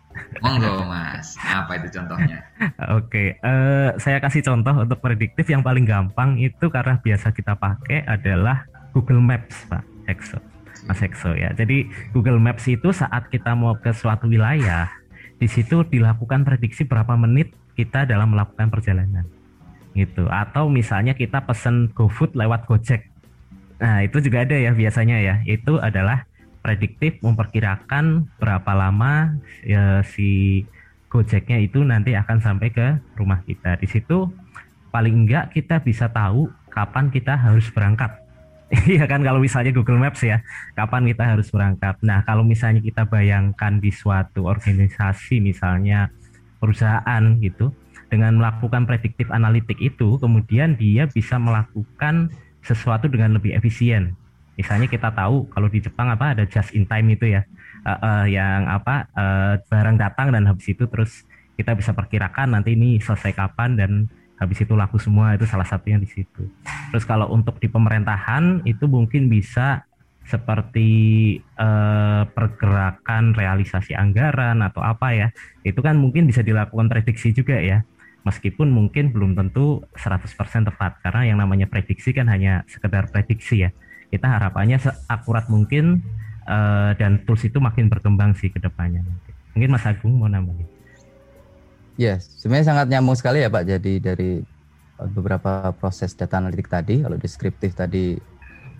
Monggo 0.42 0.82
Mas, 0.88 1.38
apa 1.46 1.78
itu 1.78 1.94
contohnya? 1.94 2.42
Oke, 2.90 3.06
okay, 3.06 3.28
uh, 3.44 3.94
saya 4.02 4.18
kasih 4.18 4.42
contoh 4.42 4.74
untuk 4.74 4.98
prediktif. 4.98 5.46
Yang 5.46 5.62
paling 5.62 5.86
gampang 5.86 6.40
itu 6.42 6.66
karena 6.72 6.98
biasa 6.98 7.30
kita 7.30 7.54
pakai 7.54 8.02
adalah 8.02 8.66
Google 8.90 9.22
Maps, 9.22 9.68
Pak 9.70 9.84
Excel. 10.10 10.42
Mas 10.86 11.00
Ekso 11.02 11.34
ya. 11.34 11.50
Jadi 11.56 11.88
Google 12.14 12.38
Maps 12.38 12.68
itu 12.70 12.92
saat 12.94 13.32
kita 13.32 13.56
mau 13.58 13.74
ke 13.80 13.90
suatu 13.90 14.30
wilayah, 14.30 14.86
di 15.40 15.48
situ 15.50 15.82
dilakukan 15.86 16.46
prediksi 16.46 16.86
berapa 16.86 17.18
menit 17.18 17.54
kita 17.74 18.06
dalam 18.06 18.34
melakukan 18.34 18.70
perjalanan. 18.70 19.26
Gitu. 19.96 20.28
Atau 20.30 20.70
misalnya 20.70 21.16
kita 21.16 21.42
pesen 21.42 21.90
GoFood 21.96 22.38
lewat 22.38 22.68
Gojek. 22.70 23.10
Nah, 23.78 24.02
itu 24.02 24.18
juga 24.22 24.42
ada 24.46 24.54
ya 24.58 24.74
biasanya 24.74 25.18
ya. 25.18 25.34
Itu 25.46 25.78
adalah 25.78 26.26
prediktif 26.62 27.18
memperkirakan 27.22 28.26
berapa 28.38 28.72
lama 28.74 29.38
ya, 29.62 30.02
si 30.02 30.62
Gojeknya 31.08 31.62
itu 31.64 31.80
nanti 31.86 32.12
akan 32.12 32.38
sampai 32.42 32.68
ke 32.68 32.86
rumah 33.16 33.40
kita. 33.48 33.80
Di 33.80 33.88
situ 33.88 34.28
paling 34.92 35.24
enggak 35.24 35.56
kita 35.56 35.80
bisa 35.80 36.10
tahu 36.12 36.52
kapan 36.68 37.08
kita 37.08 37.38
harus 37.38 37.70
berangkat 37.72 38.12
Iya 38.92 39.08
kan 39.08 39.24
kalau 39.24 39.40
misalnya 39.40 39.72
Google 39.72 39.96
Maps 39.96 40.20
ya, 40.20 40.44
kapan 40.76 41.08
kita 41.08 41.24
harus 41.24 41.48
berangkat. 41.48 41.96
Nah 42.04 42.20
kalau 42.28 42.44
misalnya 42.44 42.84
kita 42.84 43.08
bayangkan 43.08 43.80
di 43.80 43.88
suatu 43.88 44.44
organisasi 44.44 45.40
misalnya 45.40 46.12
perusahaan 46.60 47.22
gitu, 47.40 47.72
dengan 48.12 48.36
melakukan 48.36 48.84
prediktif 48.84 49.28
analitik 49.32 49.80
itu, 49.80 50.20
kemudian 50.20 50.76
dia 50.76 51.08
bisa 51.08 51.40
melakukan 51.40 52.28
sesuatu 52.60 53.08
dengan 53.08 53.36
lebih 53.40 53.56
efisien. 53.56 54.16
Misalnya 54.58 54.90
kita 54.90 55.14
tahu 55.14 55.48
kalau 55.48 55.70
di 55.70 55.78
Jepang 55.78 56.10
apa 56.10 56.34
ada 56.34 56.44
just 56.44 56.74
in 56.74 56.84
time 56.84 57.08
itu 57.14 57.30
ya, 57.38 57.46
uh, 57.86 57.96
uh, 57.96 58.24
yang 58.28 58.68
apa 58.68 59.06
uh, 59.14 59.54
barang 59.64 59.96
datang 59.96 60.34
dan 60.34 60.44
habis 60.44 60.66
itu 60.68 60.84
terus 60.90 61.24
kita 61.54 61.72
bisa 61.78 61.94
perkirakan 61.94 62.58
nanti 62.58 62.74
ini 62.74 62.98
selesai 62.98 63.32
kapan 63.32 63.78
dan 63.78 63.90
habis 64.38 64.58
itu 64.62 64.72
laku 64.78 65.02
semua 65.02 65.34
itu 65.34 65.44
salah 65.44 65.66
satunya 65.66 65.98
di 65.98 66.06
situ. 66.06 66.46
Terus 66.94 67.04
kalau 67.04 67.26
untuk 67.34 67.58
di 67.58 67.66
pemerintahan 67.66 68.62
itu 68.64 68.86
mungkin 68.86 69.26
bisa 69.26 69.82
seperti 70.28 70.90
eh, 71.40 72.22
pergerakan 72.28 73.34
realisasi 73.34 73.98
anggaran 73.98 74.62
atau 74.62 74.84
apa 74.84 75.10
ya. 75.16 75.28
Itu 75.66 75.82
kan 75.82 75.98
mungkin 75.98 76.30
bisa 76.30 76.46
dilakukan 76.46 76.86
prediksi 76.86 77.34
juga 77.34 77.58
ya. 77.58 77.82
Meskipun 78.22 78.68
mungkin 78.68 79.10
belum 79.10 79.34
tentu 79.34 79.82
100% 79.96 80.68
tepat 80.68 81.00
karena 81.00 81.32
yang 81.32 81.38
namanya 81.40 81.64
prediksi 81.64 82.12
kan 82.12 82.28
hanya 82.30 82.62
sekedar 82.70 83.08
prediksi 83.10 83.66
ya. 83.66 83.70
Kita 84.08 84.28
harapannya 84.28 84.78
seakurat 84.78 85.50
mungkin 85.50 86.04
eh, 86.46 86.90
dan 86.94 87.26
tools 87.26 87.42
itu 87.42 87.58
makin 87.58 87.90
berkembang 87.90 88.38
sih 88.38 88.52
ke 88.52 88.62
depannya. 88.62 89.02
Mungkin 89.56 89.74
Mas 89.74 89.88
Agung 89.88 90.14
mau 90.14 90.30
nambahin. 90.30 90.77
Ya, 91.98 92.22
sebenarnya 92.22 92.70
sangat 92.70 92.86
nyambung 92.94 93.18
sekali 93.18 93.42
ya 93.42 93.50
Pak. 93.50 93.66
Jadi 93.66 93.98
dari 93.98 94.38
uh, 95.02 95.10
beberapa 95.10 95.74
proses 95.74 96.14
data 96.14 96.38
analitik 96.38 96.70
tadi, 96.70 97.02
kalau 97.02 97.18
deskriptif 97.18 97.74
tadi 97.74 98.14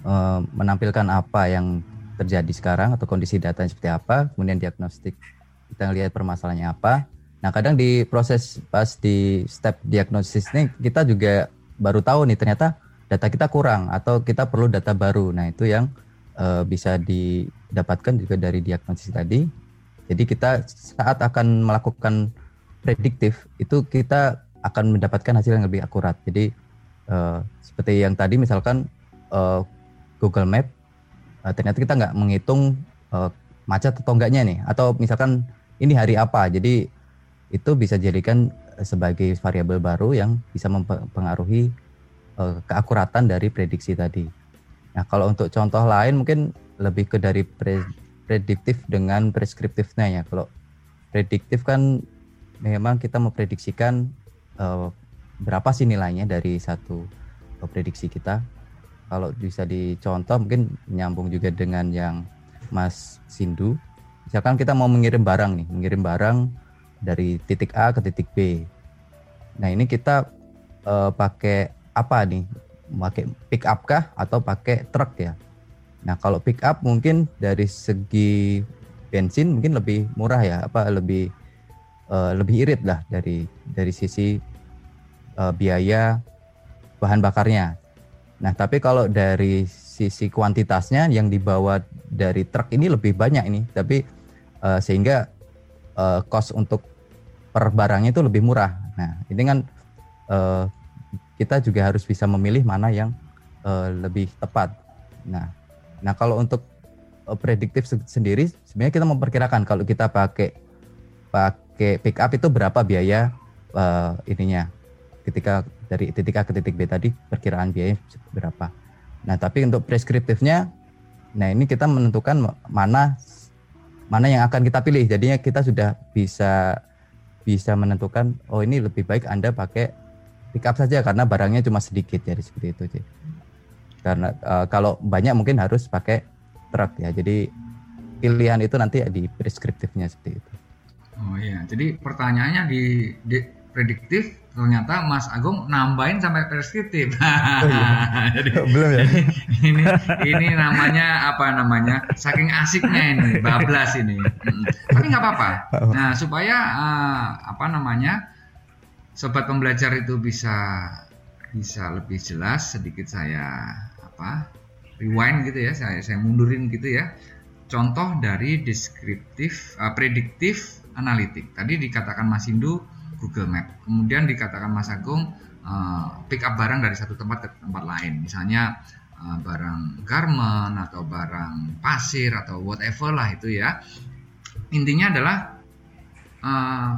uh, 0.07 0.39
menampilkan 0.55 1.03
apa 1.11 1.51
yang 1.51 1.83
terjadi 2.15 2.53
sekarang 2.55 2.95
atau 2.95 3.11
kondisi 3.11 3.43
data 3.43 3.67
seperti 3.67 3.91
apa, 3.91 4.31
kemudian 4.31 4.63
diagnostik 4.63 5.19
kita 5.75 5.91
lihat 5.91 6.15
permasalahannya 6.15 6.71
apa. 6.71 7.11
Nah, 7.43 7.51
kadang 7.51 7.75
di 7.75 8.07
proses 8.07 8.63
pas 8.71 8.87
di 8.95 9.43
step 9.51 9.83
diagnosis 9.83 10.55
ini 10.55 10.71
kita 10.79 11.03
juga 11.03 11.51
baru 11.75 11.99
tahu 11.99 12.23
nih 12.31 12.39
ternyata 12.39 12.79
data 13.11 13.27
kita 13.27 13.51
kurang 13.51 13.91
atau 13.91 14.23
kita 14.23 14.47
perlu 14.47 14.71
data 14.71 14.95
baru. 14.95 15.35
Nah, 15.35 15.51
itu 15.51 15.67
yang 15.67 15.91
uh, 16.39 16.63
bisa 16.63 16.95
didapatkan 16.95 18.15
juga 18.15 18.39
dari 18.39 18.63
diagnosis 18.63 19.11
tadi. 19.11 19.43
Jadi 20.07 20.23
kita 20.23 20.63
saat 20.71 21.19
akan 21.19 21.67
melakukan 21.67 22.31
prediktif 22.89 23.45
itu 23.61 23.85
kita 23.85 24.41
akan 24.65 24.97
mendapatkan 24.97 25.37
hasil 25.37 25.61
yang 25.61 25.69
lebih 25.69 25.85
akurat. 25.85 26.17
Jadi 26.25 26.49
uh, 27.13 27.45
seperti 27.61 28.01
yang 28.01 28.17
tadi 28.17 28.41
misalkan 28.41 28.89
uh, 29.29 29.61
Google 30.17 30.49
Map 30.49 30.65
uh, 31.45 31.53
ternyata 31.53 31.77
kita 31.85 31.93
nggak 32.01 32.17
menghitung 32.17 32.81
uh, 33.13 33.29
macet 33.69 33.93
atau 33.93 34.17
enggaknya 34.17 34.41
nih 34.49 34.59
atau 34.65 34.97
misalkan 34.97 35.45
ini 35.77 35.93
hari 35.93 36.17
apa. 36.17 36.49
Jadi 36.49 36.89
itu 37.53 37.71
bisa 37.77 38.01
jadikan 38.01 38.49
sebagai 38.81 39.37
variabel 39.37 39.85
baru 39.85 40.17
yang 40.17 40.41
bisa 40.57 40.73
mempengaruhi 40.73 41.69
uh, 42.41 42.65
keakuratan 42.65 43.29
dari 43.29 43.53
prediksi 43.53 43.93
tadi. 43.93 44.25
Nah, 44.97 45.05
kalau 45.05 45.29
untuk 45.29 45.53
contoh 45.53 45.85
lain 45.85 46.25
mungkin 46.25 46.57
lebih 46.81 47.13
ke 47.13 47.17
dari 47.21 47.45
pre 47.45 47.85
prediktif 48.25 48.81
dengan 48.89 49.33
preskriptifnya 49.33 50.21
ya. 50.21 50.23
Kalau 50.25 50.49
prediktif 51.13 51.65
kan 51.65 52.05
memang 52.63 52.99
kita 52.99 53.19
memprediksikan 53.23 54.11
uh, 54.59 54.91
berapa 55.39 55.71
sih 55.71 55.87
nilainya 55.87 56.27
dari 56.27 56.59
satu 56.59 57.07
uh, 57.63 57.69
prediksi 57.71 58.11
kita. 58.11 58.43
Kalau 59.09 59.33
bisa 59.33 59.65
dicontoh 59.65 60.37
mungkin 60.37 60.77
nyambung 60.85 61.33
juga 61.33 61.49
dengan 61.49 61.89
yang 61.89 62.29
Mas 62.69 63.23
Sindu. 63.25 63.81
Misalkan 64.29 64.61
kita 64.61 64.77
mau 64.77 64.85
mengirim 64.85 65.25
barang 65.25 65.57
nih, 65.57 65.67
mengirim 65.73 66.05
barang 66.05 66.37
dari 67.01 67.41
titik 67.49 67.73
A 67.73 67.89
ke 67.97 68.05
titik 68.05 68.29
B. 68.37 68.69
Nah 69.57 69.73
ini 69.73 69.89
kita 69.89 70.29
uh, 70.85 71.09
pakai 71.09 71.73
apa 71.97 72.29
nih? 72.29 72.45
Pakai 72.89 73.25
pick 73.49 73.65
up 73.65 73.89
kah 73.89 74.13
atau 74.13 74.45
pakai 74.45 74.85
truk 74.93 75.17
ya? 75.17 75.33
Nah 76.05 76.21
kalau 76.21 76.37
pick 76.41 76.61
up 76.61 76.85
mungkin 76.85 77.25
dari 77.41 77.65
segi 77.65 78.61
bensin 79.09 79.57
mungkin 79.57 79.73
lebih 79.73 80.05
murah 80.13 80.45
ya, 80.45 80.57
apa 80.69 80.93
lebih 80.93 81.33
uh, 82.11 82.33
lebih 82.37 82.67
irit 82.67 82.81
lah 82.85 83.05
dari 83.09 83.45
dari 83.69 83.93
sisi 83.93 84.37
uh, 85.37 85.53
biaya 85.53 86.21
bahan 86.99 87.23
bakarnya. 87.23 87.79
Nah 88.43 88.53
tapi 88.55 88.83
kalau 88.83 89.07
dari 89.07 89.67
sisi 89.69 90.31
kuantitasnya 90.31 91.11
yang 91.11 91.31
dibawa 91.31 91.83
dari 92.09 92.47
truk 92.47 92.71
ini 92.75 92.91
lebih 92.91 93.15
banyak 93.15 93.45
ini, 93.47 93.61
tapi 93.71 94.03
uh, 94.65 94.79
sehingga 94.83 95.31
uh, 95.99 96.25
cost 96.27 96.55
untuk 96.55 96.83
per 97.53 97.71
barangnya 97.71 98.15
itu 98.15 98.23
lebih 98.23 98.43
murah. 98.45 98.75
Nah 98.99 99.23
ini 99.31 99.43
kan 99.47 99.59
uh, 100.31 100.65
kita 101.39 101.63
juga 101.63 101.87
harus 101.87 102.03
bisa 102.03 102.27
memilih 102.27 102.67
mana 102.67 102.91
yang 102.91 103.15
uh, 103.63 103.91
lebih 103.91 104.31
tepat. 104.39 104.75
Nah 105.23 105.59
Nah, 106.03 106.15
kalau 106.15 106.39
untuk 106.39 106.63
uh, 107.27 107.39
prediktif 107.39 107.87
sendiri 108.07 108.51
sebenarnya 108.67 108.95
kita 108.95 109.07
memperkirakan 109.07 109.63
kalau 109.67 109.83
kita 109.83 110.07
pakai 110.07 110.55
pakai 111.29 111.68
pick 111.79 112.19
up 112.19 112.35
itu 112.35 112.51
berapa 112.51 112.83
biaya 112.83 113.31
uh, 113.73 114.19
ininya 114.27 114.67
ketika 115.23 115.63
dari 115.87 116.11
titik 116.11 116.37
A 116.37 116.43
ke 116.45 116.53
titik 116.53 116.75
B 116.75 116.85
tadi 116.85 117.15
perkiraan 117.31 117.71
biaya 117.71 117.95
berapa. 118.35 118.69
Nah, 119.25 119.37
tapi 119.39 119.65
untuk 119.65 119.87
preskriptifnya 119.87 120.71
nah 121.37 121.53
ini 121.53 121.69
kita 121.69 121.85
menentukan 121.85 122.57
mana 122.73 123.15
mana 124.09 124.27
yang 124.27 124.43
akan 124.49 124.65
kita 124.67 124.81
pilih. 124.83 125.05
Jadinya 125.07 125.37
kita 125.39 125.63
sudah 125.63 125.95
bisa 126.17 126.83
bisa 127.49 127.73
menentukan 127.73 128.37
oh 128.53 128.61
ini 128.61 128.85
lebih 128.85 129.09
baik 129.09 129.25
Anda 129.25 129.55
pakai 129.55 129.89
pick 130.53 130.65
up 130.69 130.77
saja 130.77 131.01
karena 131.01 131.25
barangnya 131.25 131.65
cuma 131.65 131.81
sedikit 131.81 132.21
jadi 132.21 132.41
seperti 132.41 132.67
itu 132.77 132.85
sih 132.93 133.05
karena 134.05 134.37
uh, 134.45 134.65
kalau 134.69 134.97
banyak 135.01 135.33
mungkin 135.33 135.57
harus 135.57 135.89
pakai 135.89 136.25
truk 136.69 136.97
ya 137.01 137.09
jadi 137.09 137.49
pilihan 138.21 138.61
itu 138.61 138.77
nanti 138.77 139.01
di 139.09 139.29
preskriptifnya 139.33 140.13
seperti 140.13 140.41
itu 140.41 140.53
iya 141.39 141.59
jadi 141.65 141.97
pertanyaannya 141.99 142.63
di, 142.69 142.83
di 143.25 143.39
prediktif 143.73 144.35
ternyata 144.59 145.07
Mas 145.07 145.31
Agung 145.31 145.71
nambahin 145.71 146.19
sampai 146.19 146.51
preskriptif. 146.51 147.15
Oh, 147.15 147.63
iya. 147.71 147.87
Jadi, 148.43 148.51
belum 148.75 148.91
ya. 148.91 149.05
Ini 149.63 149.83
ini 150.27 150.47
namanya 150.59 151.31
apa 151.31 151.55
namanya? 151.55 152.03
Saking 152.19 152.51
asiknya 152.51 153.03
ini, 153.15 153.31
bablas 153.39 153.95
ini. 153.95 154.19
Tapi 154.91 155.05
nggak 155.07 155.23
apa-apa. 155.23 155.51
Nah 155.95 156.11
supaya 156.19 156.57
uh, 156.75 157.27
apa 157.55 157.71
namanya 157.71 158.35
sobat 159.15 159.47
pembelajar 159.47 159.95
itu 159.95 160.19
bisa 160.19 160.55
bisa 161.55 161.95
lebih 161.95 162.19
jelas 162.19 162.75
sedikit 162.75 163.07
saya 163.07 163.73
apa 164.05 164.47
rewind 165.01 165.49
gitu 165.49 165.65
ya 165.65 165.73
saya 165.73 165.99
saya 166.05 166.21
mundurin 166.21 166.69
gitu 166.69 166.93
ya 166.93 167.17
contoh 167.73 168.21
dari 168.21 168.61
deskriptif 168.61 169.75
uh, 169.81 169.97
prediktif 169.97 170.85
analitik. 170.99 171.55
Tadi 171.55 171.79
dikatakan 171.79 172.27
Mas 172.27 172.51
Indu 172.51 172.83
Google 173.23 173.47
Map. 173.47 173.87
Kemudian 173.87 174.27
dikatakan 174.27 174.71
Mas 174.71 174.91
Agung 174.91 175.31
uh, 175.63 176.07
pick 176.27 176.43
up 176.43 176.59
barang 176.59 176.83
dari 176.83 176.99
satu 176.99 177.15
tempat 177.15 177.39
ke 177.47 177.49
tempat 177.63 177.83
lain. 177.87 178.27
Misalnya 178.27 178.83
uh, 179.19 179.39
barang 179.39 180.03
garment 180.03 180.75
atau 180.91 181.07
barang 181.07 181.79
pasir 181.79 182.35
atau 182.35 182.59
whatever 182.63 183.15
lah 183.15 183.31
itu 183.31 183.55
ya. 183.55 183.79
Intinya 184.75 185.15
adalah 185.15 185.37
uh, 186.43 186.91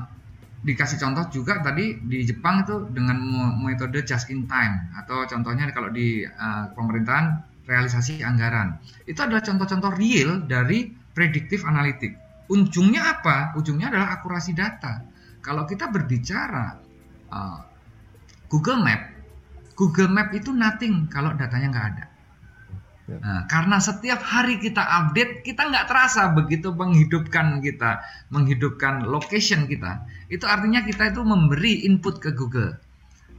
dikasih 0.61 1.01
contoh 1.01 1.25
juga 1.33 1.65
tadi 1.65 1.97
di 2.05 2.25
Jepang 2.25 2.65
itu 2.65 2.89
dengan 2.93 3.17
metode 3.61 4.05
just 4.05 4.29
in 4.33 4.49
time. 4.49 4.93
Atau 4.97 5.25
contohnya 5.29 5.69
kalau 5.73 5.93
di 5.93 6.25
uh, 6.25 6.73
pemerintahan 6.73 7.49
realisasi 7.65 8.21
anggaran. 8.25 8.81
Itu 9.07 9.25
adalah 9.25 9.45
contoh-contoh 9.45 9.95
real 9.95 10.45
dari 10.45 10.91
prediktif 11.15 11.65
analitik 11.65 12.30
ujungnya 12.51 13.17
apa 13.19 13.55
ujungnya 13.55 13.95
adalah 13.95 14.19
akurasi 14.19 14.53
data 14.53 15.07
kalau 15.41 15.65
kita 15.65 15.89
berbicara 15.89 16.77
uh, 17.31 17.59
Google 18.51 18.83
Map 18.83 19.03
Google 19.79 20.11
Map 20.11 20.35
itu 20.35 20.51
nothing 20.51 21.07
kalau 21.07 21.33
datanya 21.39 21.69
nggak 21.71 21.89
ada 21.95 22.05
Ya. 23.11 23.19
Nah, 23.19 23.43
karena 23.51 23.83
setiap 23.83 24.23
hari 24.23 24.63
kita 24.63 24.79
update, 24.79 25.43
kita 25.43 25.67
nggak 25.67 25.91
terasa 25.91 26.31
begitu 26.31 26.71
menghidupkan 26.71 27.59
kita, 27.59 28.07
menghidupkan 28.31 29.03
location 29.03 29.67
kita. 29.67 30.07
Itu 30.31 30.47
artinya 30.47 30.87
kita 30.87 31.11
itu 31.11 31.27
memberi 31.27 31.91
input 31.91 32.23
ke 32.23 32.31
Google. 32.31 32.79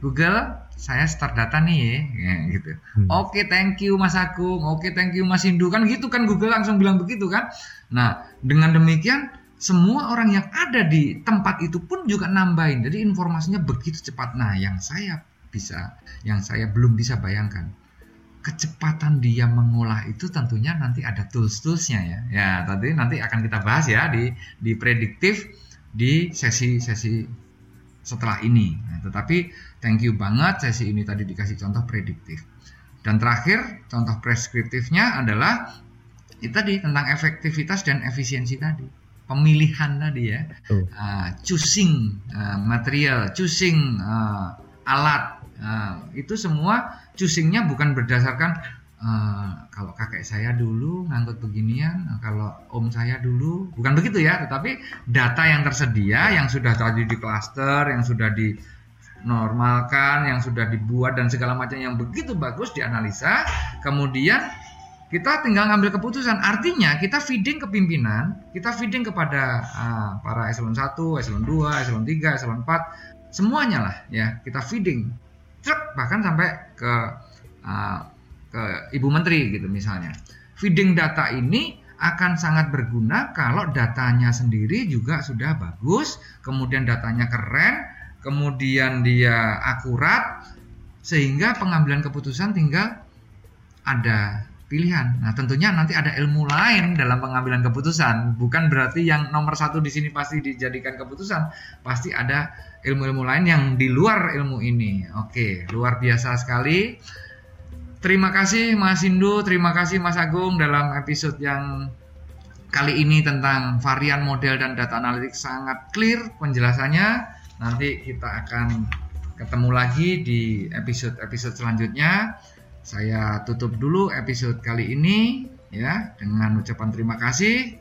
Google, 0.02 0.66
saya 0.74 1.06
start 1.06 1.38
data 1.38 1.62
nih 1.62 1.78
ya, 1.78 1.98
ya 2.10 2.34
gitu. 2.58 2.70
Hmm. 2.98 3.06
Oke, 3.06 3.38
okay, 3.38 3.44
thank 3.46 3.78
you 3.78 3.94
Mas 3.94 4.18
Agung. 4.18 4.66
Oke, 4.66 4.90
okay, 4.90 4.90
thank 4.90 5.14
you 5.14 5.22
Mas 5.22 5.46
Hindu. 5.46 5.70
Kan 5.70 5.86
gitu 5.86 6.10
kan 6.10 6.26
Google 6.26 6.50
langsung 6.50 6.82
bilang 6.82 6.98
begitu 6.98 7.30
kan. 7.30 7.54
Nah, 7.94 8.26
dengan 8.42 8.74
demikian 8.74 9.30
semua 9.62 10.10
orang 10.10 10.34
yang 10.34 10.46
ada 10.50 10.82
di 10.82 11.22
tempat 11.22 11.62
itu 11.62 11.78
pun 11.86 12.10
juga 12.10 12.26
nambahin. 12.26 12.82
Jadi 12.82 12.98
informasinya 12.98 13.62
begitu 13.62 14.10
cepat. 14.10 14.34
Nah, 14.34 14.58
yang 14.58 14.82
saya 14.82 15.22
bisa, 15.54 15.94
yang 16.26 16.42
saya 16.42 16.66
belum 16.66 16.98
bisa 16.98 17.22
bayangkan 17.22 17.70
kecepatan 18.42 19.22
dia 19.22 19.46
mengolah 19.46 20.02
itu 20.10 20.26
tentunya 20.26 20.74
nanti 20.74 21.06
ada 21.06 21.30
tools-toolsnya 21.30 22.00
ya. 22.02 22.20
Ya, 22.26 22.50
tadi 22.66 22.90
nanti 22.90 23.22
akan 23.22 23.38
kita 23.46 23.62
bahas 23.62 23.86
ya 23.86 24.10
di 24.10 24.34
di 24.58 24.74
prediktif 24.74 25.46
di 25.94 26.34
sesi-sesi 26.34 27.22
setelah 28.02 28.42
ini. 28.42 28.74
Nah, 28.76 28.98
tetapi 29.02 29.50
thank 29.78 30.02
you 30.02 30.18
banget 30.18 30.68
sesi 30.68 30.90
ini 30.90 31.06
tadi 31.06 31.22
dikasih 31.22 31.56
contoh 31.58 31.86
prediktif. 31.86 32.42
Dan 33.02 33.18
terakhir 33.18 33.86
contoh 33.90 34.18
preskriptifnya 34.22 35.22
adalah 35.22 35.82
itu 36.42 36.50
tadi 36.50 36.82
tentang 36.82 37.06
efektivitas 37.10 37.86
dan 37.86 38.02
efisiensi 38.02 38.58
tadi. 38.58 38.86
Pemilihan 39.26 40.02
tadi 40.02 40.22
ya. 40.28 40.42
Uh, 40.70 41.28
choosing 41.46 42.18
uh, 42.34 42.58
material, 42.58 43.30
choosing 43.32 43.98
uh, 44.02 44.58
alat 44.86 45.38
uh, 45.62 45.94
itu 46.18 46.34
semua 46.34 46.98
choosingnya 47.14 47.64
bukan 47.70 47.94
berdasarkan 47.94 48.58
uh, 49.02 49.66
kalau 49.68 49.92
kakek 49.98 50.22
saya 50.22 50.54
dulu 50.54 51.04
ngangkut 51.10 51.42
beginian, 51.42 52.06
kalau 52.22 52.54
om 52.70 52.88
saya 52.88 53.18
dulu 53.18 53.68
bukan 53.74 53.98
begitu 53.98 54.22
ya, 54.22 54.40
tetapi 54.46 54.78
data 55.10 55.42
yang 55.44 55.66
tersedia 55.66 56.32
yang 56.32 56.46
sudah 56.46 56.72
tadi 56.78 57.04
di 57.04 57.16
cluster, 57.18 57.90
yang 57.90 58.06
sudah 58.06 58.30
di 58.32 58.54
normalkan, 59.22 60.26
yang 60.26 60.38
sudah 60.42 60.66
dibuat 60.66 61.14
dan 61.14 61.30
segala 61.30 61.54
macam 61.54 61.78
yang 61.78 61.94
begitu 61.94 62.34
bagus 62.34 62.74
dianalisa, 62.74 63.46
kemudian 63.82 64.42
kita 65.12 65.44
tinggal 65.44 65.68
ngambil 65.68 65.92
keputusan. 66.00 66.40
Artinya 66.40 66.96
kita 66.96 67.20
feeding 67.20 67.60
ke 67.60 67.68
pimpinan, 67.68 68.40
kita 68.56 68.72
feeding 68.72 69.04
kepada 69.04 69.60
uh, 69.62 70.10
para 70.24 70.48
eselon 70.48 70.72
1, 70.74 70.96
eselon 71.20 71.44
2, 71.44 71.80
eselon 71.84 72.04
3, 72.08 72.36
eselon 72.40 72.60
4, 72.64 73.30
semuanya 73.30 73.78
lah 73.84 73.96
ya, 74.08 74.40
kita 74.40 74.64
feeding 74.64 75.12
truk 75.62 75.78
bahkan 75.94 76.20
sampai 76.24 76.48
ke 76.74 76.92
uh, 77.62 78.00
ke 78.52 78.92
ibu 78.92 79.08
menteri 79.08 79.48
gitu 79.56 79.66
misalnya. 79.66 80.12
Feeding 80.60 80.92
data 80.92 81.32
ini 81.32 81.80
akan 82.02 82.36
sangat 82.36 82.68
berguna 82.68 83.32
kalau 83.32 83.70
datanya 83.72 84.34
sendiri 84.34 84.84
juga 84.90 85.24
sudah 85.24 85.56
bagus, 85.56 86.20
kemudian 86.44 86.84
datanya 86.84 87.30
keren, 87.32 87.88
kemudian 88.20 89.00
dia 89.00 89.56
akurat, 89.62 90.44
sehingga 91.00 91.56
pengambilan 91.56 92.04
keputusan 92.04 92.52
tinggal 92.52 93.00
ada 93.82 94.46
pilihan. 94.66 95.20
Nah 95.20 95.36
tentunya 95.36 95.68
nanti 95.68 95.92
ada 95.92 96.16
ilmu 96.16 96.48
lain 96.48 96.96
dalam 96.96 97.20
pengambilan 97.20 97.60
keputusan, 97.60 98.40
bukan 98.40 98.72
berarti 98.72 99.04
yang 99.04 99.28
nomor 99.28 99.52
satu 99.52 99.78
di 99.84 99.92
sini 99.92 100.08
pasti 100.08 100.40
dijadikan 100.40 100.96
keputusan, 100.96 101.52
pasti 101.84 102.10
ada 102.10 102.50
ilmu-ilmu 102.82 103.22
lain 103.22 103.44
yang 103.44 103.62
di 103.76 103.92
luar 103.92 104.32
ilmu 104.32 104.58
ini. 104.64 105.06
Oke, 105.22 105.68
luar 105.70 106.00
biasa 106.02 106.40
sekali. 106.40 106.96
Terima 108.02 108.34
kasih 108.34 108.74
Mas 108.74 109.06
Indu, 109.06 109.46
terima 109.46 109.70
kasih 109.70 110.02
Mas 110.02 110.18
Agung 110.18 110.58
dalam 110.58 110.90
episode 110.98 111.38
yang 111.38 111.86
kali 112.74 112.98
ini 112.98 113.22
tentang 113.22 113.78
varian 113.78 114.26
model 114.26 114.58
dan 114.58 114.74
data 114.74 114.98
analitik 114.98 115.38
sangat 115.38 115.86
clear 115.94 116.34
penjelasannya. 116.42 117.22
Nanti 117.62 118.02
kita 118.02 118.42
akan 118.42 118.90
ketemu 119.38 119.68
lagi 119.70 120.18
di 120.18 120.66
episode-episode 120.74 121.54
selanjutnya. 121.54 122.42
Saya 122.82 123.46
tutup 123.46 123.78
dulu 123.78 124.10
episode 124.10 124.58
kali 124.66 124.98
ini 124.98 125.46
ya 125.70 126.18
dengan 126.18 126.58
ucapan 126.58 126.90
terima 126.90 127.14
kasih 127.14 127.78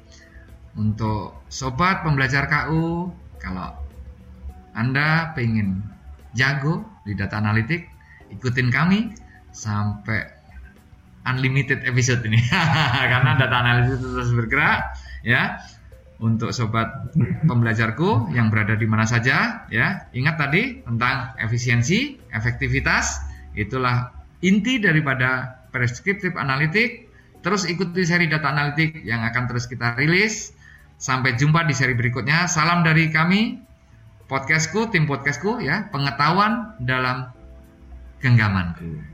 untuk 0.78 1.50
sobat 1.50 2.06
pembelajar 2.06 2.46
KU. 2.46 3.10
Kalau 3.42 3.74
anda 4.78 5.34
pengen 5.34 5.82
jago 6.38 6.86
di 7.10 7.18
data 7.18 7.42
analitik, 7.42 7.90
ikutin 8.30 8.70
kami 8.70 9.18
sampai 9.52 10.42
unlimited 11.28 11.86
episode 11.86 12.26
ini. 12.26 12.40
Karena 13.12 13.38
data 13.38 13.56
analitik 13.62 14.00
terus 14.02 14.32
bergerak 14.34 14.96
ya. 15.22 15.62
Untuk 16.22 16.54
sobat 16.54 17.18
pembelajarku 17.50 18.30
yang 18.38 18.54
berada 18.54 18.78
di 18.78 18.86
mana 18.86 19.10
saja 19.10 19.66
ya, 19.74 20.06
ingat 20.14 20.38
tadi 20.38 20.86
tentang 20.86 21.34
efisiensi, 21.42 22.14
efektivitas, 22.30 23.26
itulah 23.58 24.14
inti 24.46 24.78
daripada 24.78 25.66
preskriptif 25.74 26.38
analitik 26.38 27.10
terus 27.42 27.66
ikuti 27.66 28.06
seri 28.06 28.30
data 28.30 28.54
analitik 28.54 29.02
yang 29.02 29.26
akan 29.26 29.50
terus 29.50 29.66
kita 29.66 29.98
rilis. 29.98 30.54
Sampai 31.02 31.34
jumpa 31.34 31.66
di 31.66 31.74
seri 31.74 31.98
berikutnya. 31.98 32.46
Salam 32.46 32.86
dari 32.86 33.10
kami, 33.10 33.58
podcastku, 34.30 34.94
tim 34.94 35.10
podcastku 35.10 35.58
ya, 35.58 35.90
pengetahuan 35.90 36.78
dalam 36.78 37.34
genggamanku. 38.22 39.11